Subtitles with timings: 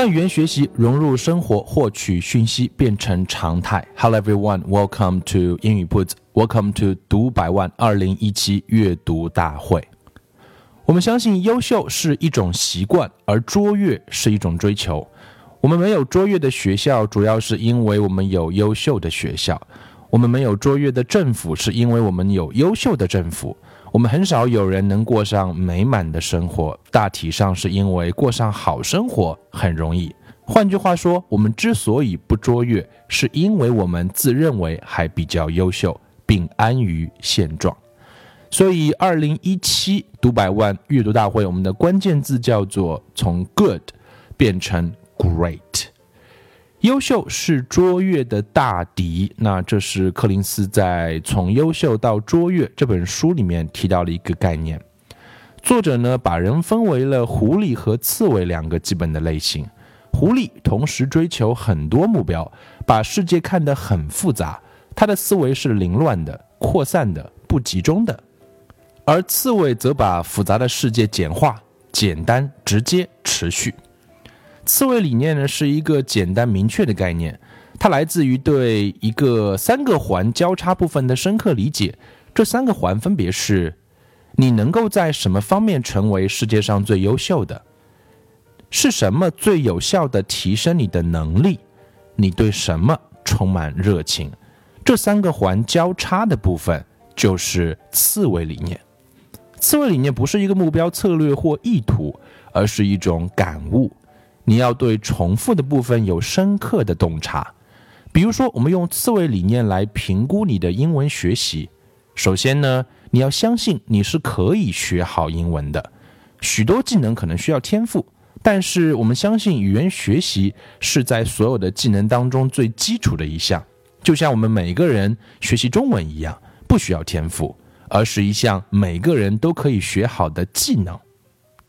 [0.00, 3.86] 将语言学习融入生活，获取讯息变成常态。
[3.94, 6.12] Hello everyone, welcome to 英语 Put.
[6.32, 9.86] Welcome to 读百万二零一七阅读大会。
[10.86, 15.06] 我们相信优秀是一种习惯，而卓越是一种追求。
[15.60, 19.54] 我们没有卓越的学校，主要是因为我们有优秀的学校；
[20.08, 23.54] 我们没有卓越的政府，是因为我们有优秀的政府。
[23.92, 30.14] 我们很少有人能过上美满的生活，大体上是因为过上好生活很容易。
[30.44, 37.76] 换句话说，我们之所以不卓越，是因为我们自认为还比较优秀，并安于现状。
[38.50, 43.82] 所以，二零一七读百万阅读大会，我们的关键字叫做从 good
[44.36, 45.58] 变成 great。
[46.80, 49.30] 优秀是卓越的大敌。
[49.36, 54.80] 那这是柯林斯在《从优秀到卓越》这本书里面提到的一个概念。
[55.60, 59.66] 作者呢，把人分为了狐狸和刺猬两个基本的类型。
[60.10, 62.50] 狐狸同时追求很多目标，
[62.86, 64.58] 把世界看得很复杂，
[64.96, 68.14] 他的思维是凌乱的、扩散的、不集中的；
[69.04, 73.74] 而刺猬则把复杂的世界简化、简单、直接、持续。
[74.70, 77.36] 刺猬理念呢是一个简单明确的概念，
[77.76, 81.92] 它来自于对一个三个环交叉部分的深刻理解。
[82.32, 83.74] 这三个环分别是：
[84.36, 87.60] 你能够在什么方面成为世界上最优秀的？
[88.70, 91.58] 是什么最有效的提升你的能力？
[92.14, 94.30] 你对什么充满热情？
[94.84, 96.82] 这三个环交叉的部分
[97.16, 98.80] 就是刺猬理念。
[99.58, 102.14] 刺猬理念不是一个目标、策略或意图，
[102.52, 103.90] 而是一种感悟。
[104.44, 107.54] 你要对重复的部分有深刻的洞察，
[108.12, 111.70] 比如说，我们用刺猬理念来评估你的英文学习。
[112.14, 115.92] 首先呢，你要相信你是可以学好英文的。
[116.40, 118.04] 许多技能可能需要天赋，
[118.42, 123.62] 但是我们相信语言学习是在所有的技能当中最基础的一项，
[124.02, 126.36] 就像我们每个人学习中文一样，
[126.66, 127.56] 不需要天赋，
[127.88, 130.98] 而是一项每个人都可以学好的技能。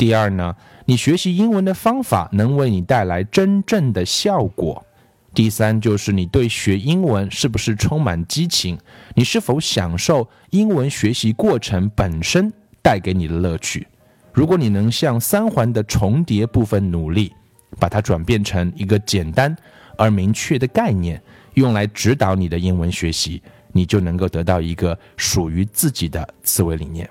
[0.02, 4.84] 第二呢，你学习英文的方法能为你带来真正的效果。
[5.32, 8.76] 第三就是你对学英文是不是充满激情？
[9.14, 12.52] 你是否享受英文学习过程本身
[12.82, 13.88] 带给你的乐趣？
[14.34, 17.32] 如果你能向三环的重叠部分努力，
[17.80, 19.56] 把它转变成一个简单
[20.00, 21.22] 而明确的概念，
[21.54, 23.40] 用来指导你的英文学习，
[23.72, 27.08] 你就能够得到一个属于自己的思维理念。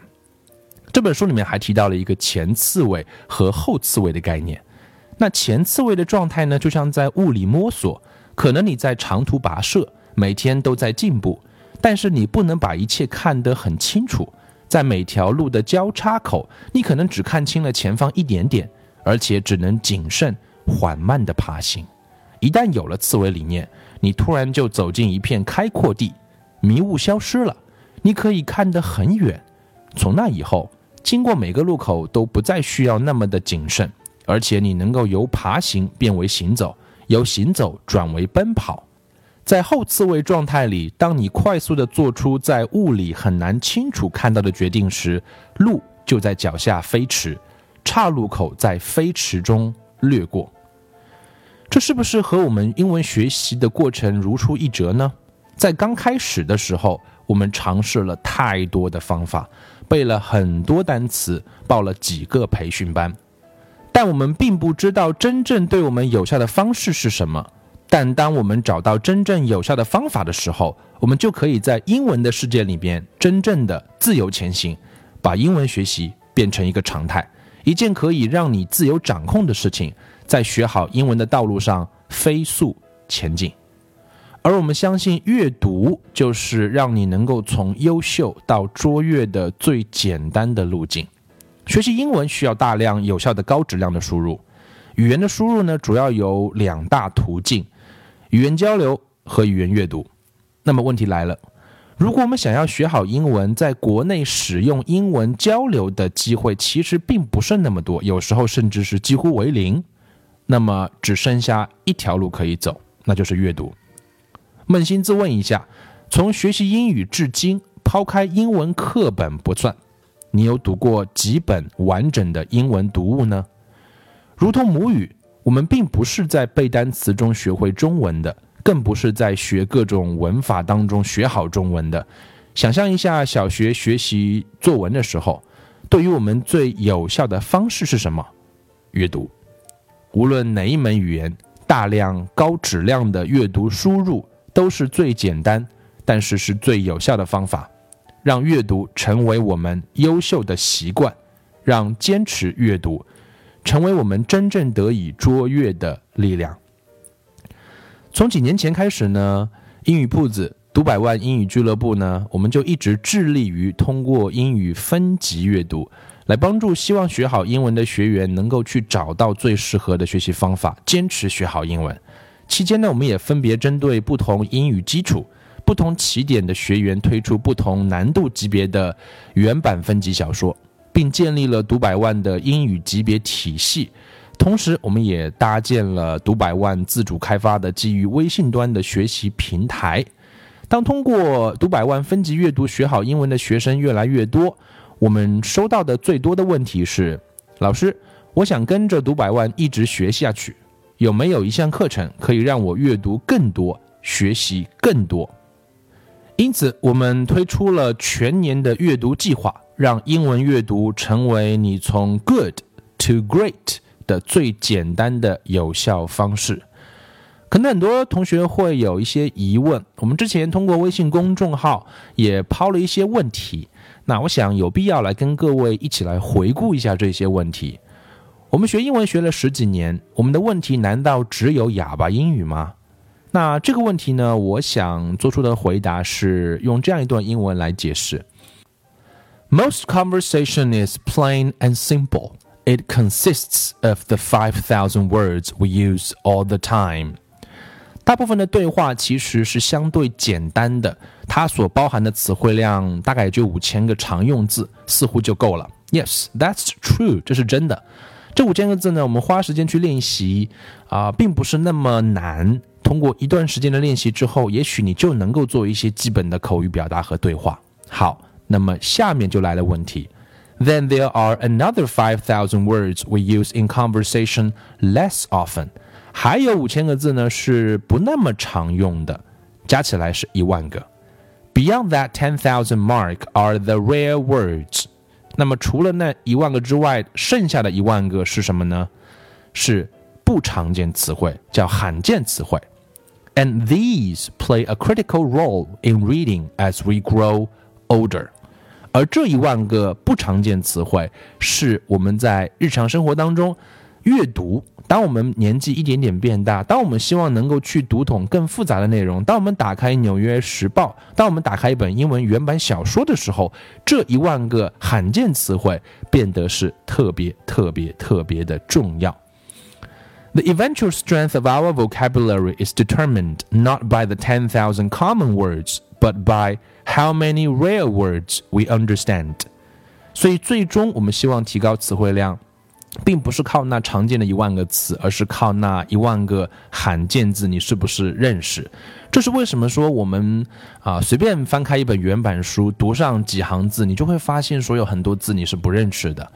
[0.93, 4.61] 这本书里面还提到了一个前刺猬和后刺猬的概念。
[5.19, 8.03] 那前刺猬的状态呢，就像在雾里摸索，
[8.35, 11.39] 可能你在长途跋涉，每天都在进步，
[11.81, 14.33] 但是你不能把一切看得很清楚。
[14.67, 18.69] 在每条路的交叉口，你可能只看清了前方一点点，
[19.05, 20.35] 而且只能谨慎
[20.67, 21.87] 缓慢地爬行。
[22.41, 23.69] 一旦有了刺猬理念，
[24.01, 26.15] 你突然就走进一片开阔地，
[26.61, 27.55] 迷雾消失了，
[28.01, 29.41] 你可以看得很远。
[29.95, 30.71] 从那以后。
[31.03, 33.91] 经过每个路口都不再需要那么的谨慎，
[34.27, 36.77] 而且你能够由爬行变为行走，
[37.09, 38.85] 由行走转为奔跑。
[39.45, 45.21] 在后刺猬状态里，当你快速的做出在雾里很难清楚看到的决定时，
[45.57, 47.37] 路就在脚下飞驰，
[47.85, 50.53] 岔路口在飞驰中掠过。
[51.69, 55.11] 这是不是和我们英文学习的过程如出一辙呢？
[55.57, 59.49] 在刚开始的时候，我们尝试了太多的方法。
[59.91, 63.13] 背了很多单词，报了几个培训班，
[63.91, 67.45] 但我们并不知道真正对我们有效的方式是什么。
[67.89, 74.77] 但当我们找到真正有效的方法的时候，我们就可以在英文的世界里边真正的自由前行，
[75.21, 77.29] 把英文学习变成一个常态，
[77.65, 79.93] 一件可以让你自由掌控的事情，
[80.25, 82.77] 在学好英文的道路上飞速
[83.09, 83.53] 前进。
[84.43, 91.07] 而我们相信，阅读就是让你能够从优秀到卓越的最简单的路径。
[91.67, 94.41] 学习英文需要大量有效的高质量的输入。
[94.97, 97.65] 语言的输入呢，主要有两大途径：
[98.31, 100.07] 语言交流和语言阅读。
[100.63, 101.39] 那么问题来了，
[101.99, 109.85] 如果我们想要学好英文，在国内使用英文交流的机会其实并不是那么多，有时候甚至是几乎为零。
[110.47, 113.73] 那么只剩下一条路可以走，那就是阅读。
[114.71, 115.67] 扪心自问一下，
[116.09, 119.75] 从学习英语至今，抛开英文课本不算，
[120.31, 123.45] 你有读过几本完整的英文读物呢？
[124.37, 125.11] 如同母语，
[125.43, 132.07] 我们并不是在背单词中学会中文的，更不是在学各种文法当中学好中文的。
[132.55, 135.43] 想象一下，小学学习作文的时候，
[135.89, 138.25] 对于我们最有效的方式是什么？
[138.93, 139.29] 阅读。
[140.13, 141.37] 无论哪一门语言，
[141.67, 145.67] 大量高质量的阅读输入都是最简单，
[146.05, 147.71] 但是是最有效的方法。
[148.23, 151.15] 让阅读成为我们优秀的习惯，
[151.65, 153.07] 让坚持阅读
[153.65, 156.55] 成为我们真正得以卓越的力量。
[158.13, 159.49] 从几年前开始呢，
[159.85, 165.91] 英语铺子读百万英语俱乐部呢，我们就一直致力于通过英语分级阅读。
[166.27, 171.99] 来帮助希望学好英文的学员能够去找到最适合的学习方法，坚持学好英文。
[172.51, 175.25] 期间呢，我们也分别针对不同英语基础、
[175.65, 178.95] 不同起点的学员推出不同难度级别的
[179.35, 180.55] 原版分级小说，
[180.93, 183.89] 并建立了读百万的英语级别体系。
[184.37, 190.05] 同时，我们也搭建了读百万自主开发的基于微信端的学习平台。
[190.67, 194.57] 当通过读百万分级阅读学好英文的学生越来越多。
[194.99, 197.19] 我们收到的最多的问题是：
[197.59, 197.97] 老师，
[198.35, 200.57] 我想跟着读百万一直学下去，
[201.01, 205.29] 有没有一项课程可以让我阅读更多、学习更多？
[206.37, 212.59] 因此，我们推出了全年的阅读计划，让英文阅读成为你从 good
[212.99, 216.61] to great 的最简单的有效方式。
[217.49, 223.67] 可能很多同学会有一些疑问，我们之前通过微信公众号也抛了一些问题。
[224.05, 227.81] 那我想有必要来跟各位一起来回顾一下这些问题。
[228.51, 232.75] 我们学英文学了十几年，我们的问题难道只有哑巴英语吗？
[233.31, 238.27] 那这个问题呢，我想做出的回答是用这样一段英文来解释
[239.51, 242.33] ：Most conversation is plain and simple.
[242.65, 247.15] It consists of the five thousand words we use all the time.
[248.03, 250.99] 大部分的对话其实是相对简单的，
[251.29, 255.71] 它所包含的词汇量大概就五千个常用字，似乎就够了。
[255.93, 257.81] Yes, that's true，这是真的。
[258.41, 260.49] 这五千个字呢，我们花时间去练习
[260.89, 262.59] 啊，并不是那么难。
[262.83, 267.61] 通过一段时间的练习之后，也许你就能够做一些基本的口语表达和对话。
[267.91, 270.09] 好，那么下面就来了问题。
[270.59, 275.69] Then there are another five thousand words we use in conversation less often.
[276.11, 279.21] 还有五千个字呢，是不那么常用的，
[279.67, 280.83] 加起来是一万个。
[281.53, 284.85] Beyond that ten thousand mark are the rare words。
[285.41, 288.87] 那么除了那一万个之外，剩下的一万个是什么呢？
[289.55, 289.89] 是
[290.23, 292.61] 不常见词汇，叫罕见词汇。
[293.37, 297.49] And these play a critical role in reading as we grow
[297.89, 298.29] older。
[298.93, 303.57] 而这一万个不常见词汇，是我们在日常生活当中
[304.05, 304.65] 阅读。
[304.87, 313.53] 当我们年纪一点点变大，当我们希望能够去读懂更复杂的内容，当我们打开《纽约时报》，当我们打开一本英文原版小说的时候，
[313.85, 319.17] 这一万个罕见词汇变得是特别特别特别的重要。
[320.33, 326.25] The eventual strength of our vocabulary is determined not by the ten thousand common words, but
[326.25, 329.35] by how many rare words we understand.
[330.15, 332.41] 所以，最终我们希望提高词汇量。
[333.05, 338.69] 并不是靠那常见的一万个词，而是靠那一万个罕见字，你是不是认识？
[339.11, 340.47] 这是为什么说我们
[340.81, 346.31] 啊随便翻开一本原版书，读上几行字，你就会发现说有很多字你是不认识的。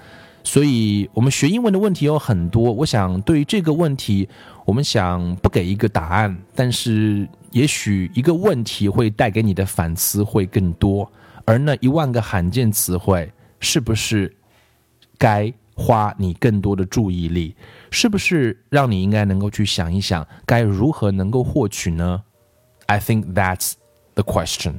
[0.47, 2.71] 所以，我们学英文的问题有很多。
[2.71, 4.29] 我想对于这个问题，
[4.67, 11.11] 我们想不给一个答案，但是也许一个问题会带给你的反思会更多。
[11.47, 14.37] 而那一万个罕见词汇，是不是
[15.17, 15.53] 该？
[15.75, 17.54] 花你更多的注意力，
[17.90, 22.23] 是不是让你应该能够去想一想，该如何能够获取呢
[22.87, 23.73] ？I think that's
[24.14, 24.75] the question。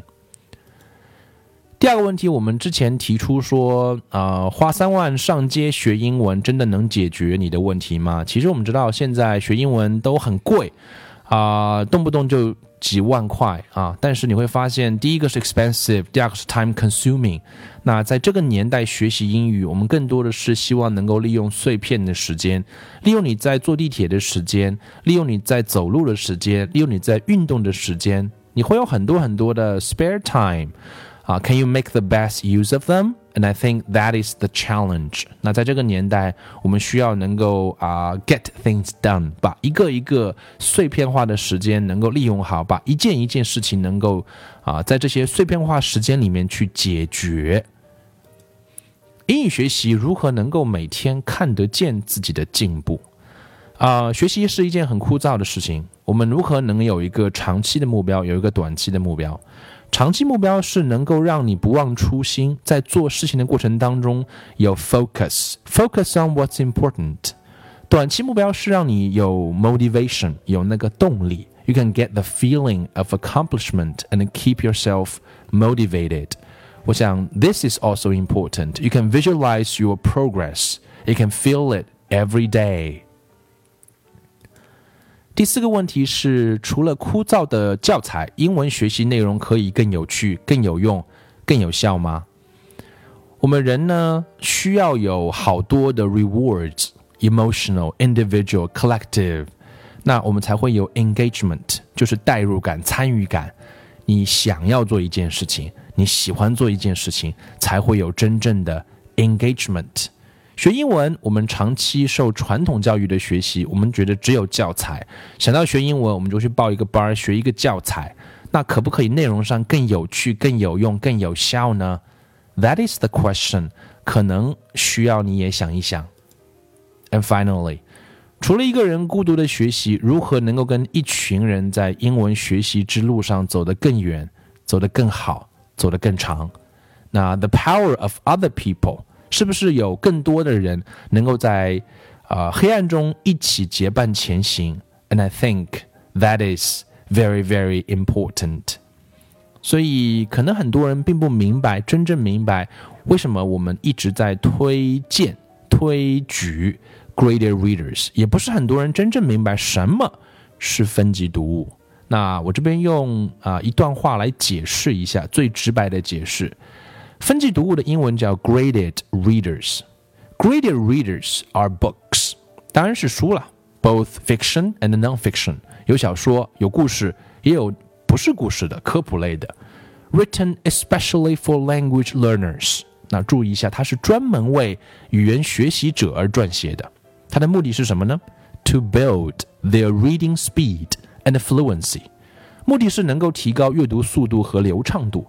[1.77, 8.23] 第二个问题，我们之前提出说，呃，花三万上街学英文，真的能解决你的问题吗？
[8.23, 10.71] 其实我们知道，现在学英文都很贵，
[11.25, 12.55] 啊，动不动就。
[12.85, 13.97] 几万块啊！
[13.99, 17.41] 但是你会发现，第一个是 expensive，第二个是 time consuming。
[17.81, 22.63] 那在这个年代学习英语，我们更多的是希望能够利用碎片的时间，
[23.01, 30.71] 利用你在坐地铁的时间，利用你在走路的时间，利用你在运动的时间，你会有很多很多的 spare time。
[31.25, 33.15] 啊，Can you make the best use of them?
[33.33, 35.23] And I think that is the challenge.
[35.41, 44.25] 那在这个年代，我们需要能够啊、get things done，把一个一个碎片化的时间能够利用好，把一件一件事情能够
[44.63, 47.65] 啊、在这些碎片化时间里面去解决。
[49.25, 53.01] 英语学习如何能够每天看得见自己的进步？
[53.77, 55.85] 啊、学习是一件很枯燥的事情。
[56.05, 59.37] 我们如何能有一个长期的目标，有一个短期的目标？
[59.94, 64.24] 长期目标是能够让你不忘初心，在做事情的过程当中
[64.56, 67.32] 有 focus，focus on what's important。
[67.88, 71.48] 短期目标是让你有 motivation，有那个动力。
[71.66, 75.16] You can get the feeling of accomplishment and keep yourself
[75.50, 76.28] motivated.
[76.84, 78.80] 我想 this is also important.
[78.80, 80.76] You can visualize your progress.
[81.04, 83.02] You can feel it every day.
[85.35, 91.03] 第四个问题是，除了枯燥的教材，英文学习内容可以更有趣、更有用、
[91.45, 92.23] 更有效吗？
[93.41, 99.45] 我们人呢，需要有好多的 rewards，emotional、individual、collective，
[100.03, 103.53] 那我们才会有 engagement，就是代入感、参与感。
[104.05, 108.85] 你想要做一件事情，你喜欢做一件事情，才会有真正的
[109.17, 110.05] engagement。
[110.55, 115.05] 学英文，我们长期受传统教育的学习，我们觉得只有教材。
[115.37, 118.15] 想到学英文，我们就去报一个班学一个教材。
[118.51, 121.99] 那可不可以内容上更有趣、更有用、更有效呢
[122.55, 123.69] ？That is the question。
[124.05, 126.05] 可能需要你也想一想。
[127.09, 127.79] And finally，
[128.39, 134.29] 除了一个人孤独的学习，如何能够跟一群人在英文学习之路上走得更远、
[134.63, 136.49] 走得更好、走得更长？
[137.11, 138.99] 那 the power of other people。
[139.29, 141.81] 是不是有更多的人能够在
[142.23, 144.79] 啊、呃、黑暗中一起结伴前行
[145.09, 145.67] ？And I think
[146.15, 148.75] that is very very important。
[149.61, 152.69] 所以可能很多人并不明白，真正明白
[153.05, 155.35] 为什么我们一直在推荐、
[155.69, 156.79] 推举
[157.15, 160.19] graded readers，也不是很多人真正明白什么
[160.59, 161.71] 是分级读物。
[162.07, 166.55] 那我这边用啊、一段话来解释一下，最直白的解释。
[167.25, 169.79] 分级读物的英文叫 graded readers。
[170.37, 172.33] Graded readers are books，
[172.71, 173.47] 当然是书了
[173.81, 175.55] ，both fiction and non-fiction，
[175.87, 177.73] 有小说，有故事，也有
[178.05, 179.55] 不是故事的科普类的
[180.11, 182.81] ，written especially for language learners。
[183.09, 184.77] 那注意一下，它是专门为
[185.09, 186.91] 语言学习者而撰写的。
[187.27, 188.21] 它的目的是什么呢
[188.65, 190.89] ？To build their reading speed
[191.23, 192.03] and fluency。
[192.65, 195.25] 目的是能够提高阅读速度和流畅度。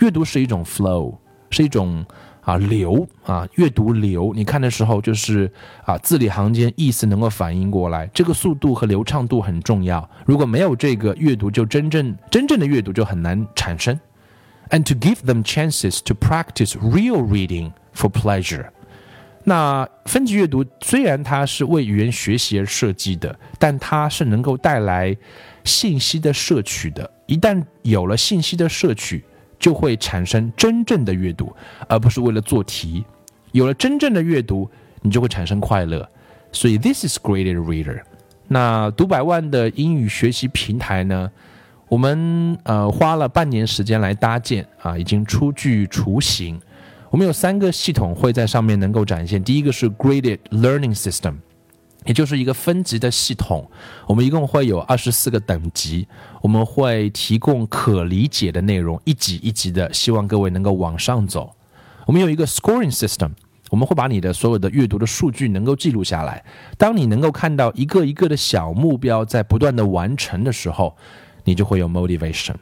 [0.00, 1.16] 阅读是一种 flow。
[1.50, 2.04] 是一种
[2.40, 5.50] 啊流啊阅读流，你看的时候就是
[5.84, 10.08] 啊字里行间意思能够反应过来，这个速度和流畅度很重要。
[10.24, 13.98] 如果没有这个阅读，就真正真正的阅读就很难产生。
[14.70, 18.66] And to give them chances to practice real reading for pleasure。
[19.44, 25.16] 那分级阅读虽然它是为语言学习而设计的，但它是能够带来
[25.64, 27.10] 信息的摄取的。
[27.24, 29.24] 一旦有了信息的摄取，
[29.58, 31.54] 就会产生真正的阅读，
[31.88, 33.04] 而不是为了做题。
[33.52, 34.70] 有了真正的阅读，
[35.02, 36.08] 你就会产生快乐。
[36.52, 38.00] 所以，this is graded reader。
[38.46, 41.30] 那读百万的英语学习平台呢？
[41.88, 46.60] 我们呃花了半年时间来搭建啊，已经初具雏形。
[47.10, 49.42] 我们有三个系统会在上面能够展现。
[49.42, 51.34] 第一个是 graded learning system。
[52.08, 53.70] 也就是一个分级的系统，
[54.06, 56.08] 我们一共会有二十四个等级，
[56.40, 61.54] 我们会提供可理解的内容，一级一级的，希望各位能够往上走。
[62.06, 63.32] 我们有一个 scoring system，
[63.68, 66.42] 我们会把你的所有的阅读的数据能够记录下来。
[66.78, 70.96] 当你能够看到一个一个的小目标在不断的完成的时候，
[71.44, 72.54] 你就会有 motivation。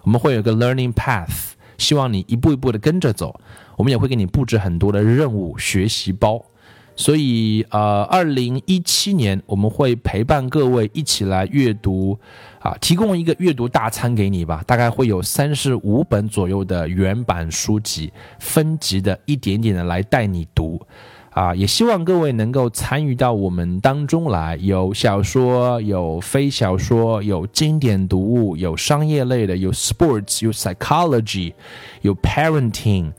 [0.00, 3.38] 我们会有一个 learning path，希望你一步一步的跟着走。
[3.76, 6.42] 我们也会给你布置很多的任务学习包。
[6.96, 12.16] 所以，呃，二零一七年我们会陪伴各位一起来阅读，
[12.60, 14.62] 啊，提供一个阅读大餐给你吧。
[14.64, 20.80] 大概会有三十五本左右的原版书籍，分级的一点点的来带你读，
[21.30, 24.56] 啊，也希望各位能够参与到我们当中来。
[24.60, 31.54] 有小说，有非小说，有经典读物，有商业类的，有 sports，有 psychology，
[32.02, 33.10] 有 parenting。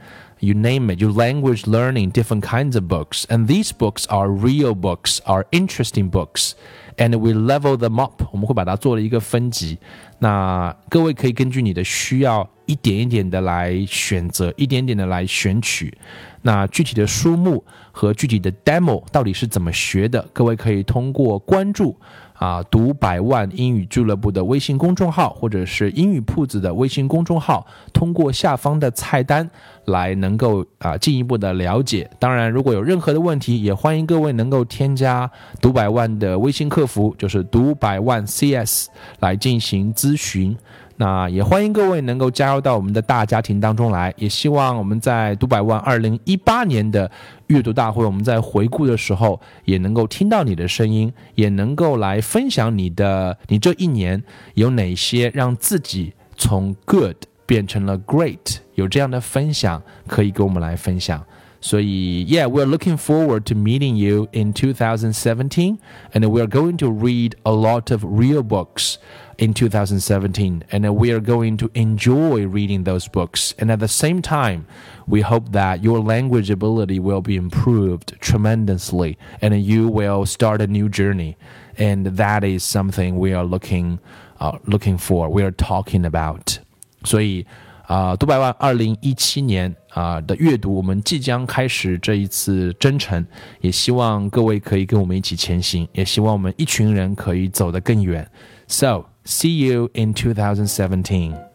[0.45, 3.25] you name it, you language learning, different kinds of books.
[3.29, 6.53] And these books are real books, are interesting books.
[6.97, 9.79] And we level them up，我们会把它做了一个分级。
[10.19, 15.97] 那各位可以根据你的需要，一点一点的来选择，一点点的来选取。
[16.43, 20.27] 那具体的书目和具体的 demo 到底是怎么学的？
[20.35, 21.99] 各位可以通过关注
[22.36, 29.50] 啊，读百万英语俱乐部的微信公众号，或者是英语铺子的微信公众号，通过下方的菜单
[29.86, 32.10] 来能够啊进一步的了解。
[32.20, 35.30] 当然，如果有任何的问题，也欢迎各位能够添加
[35.62, 38.88] 读百万的微信客服，就是读百万 CS
[39.20, 40.56] 来进行咨询。
[40.98, 47.10] 那也欢迎各位能够加入到我们的大家庭当中来，也希望我们在读百万二零一八年的
[47.48, 54.24] 阅读大会，我们在回顾的时候也能够听到你的声音，也能够来分享你的你这一年
[54.54, 61.22] 有哪些让自己从 good 变成了 great，有这样的分享可以跟我们来分享。
[61.65, 65.79] 所以，Yeah，we're looking forward to meeting you in 2017,
[66.15, 68.97] and we're going to read a lot of real books
[69.37, 73.55] in 2017, and we are going to enjoy reading those books.
[73.59, 74.67] And at the same time,
[75.07, 80.67] we hope that your language ability will be improved tremendously, and you will start a
[80.67, 81.37] new journey.
[81.77, 83.99] And that is something we are looking,
[84.41, 85.29] uh, looking for.
[85.29, 86.59] We are talking about.
[87.05, 87.45] 所以。
[87.88, 93.26] 啊，读百万二零一七年啊的阅读，我们即将开始这一次征程，
[93.62, 98.28] 也希望各位可以跟我们一起前行，也希望我们一群人可以走得更远。
[98.68, 101.55] So see you in 2017.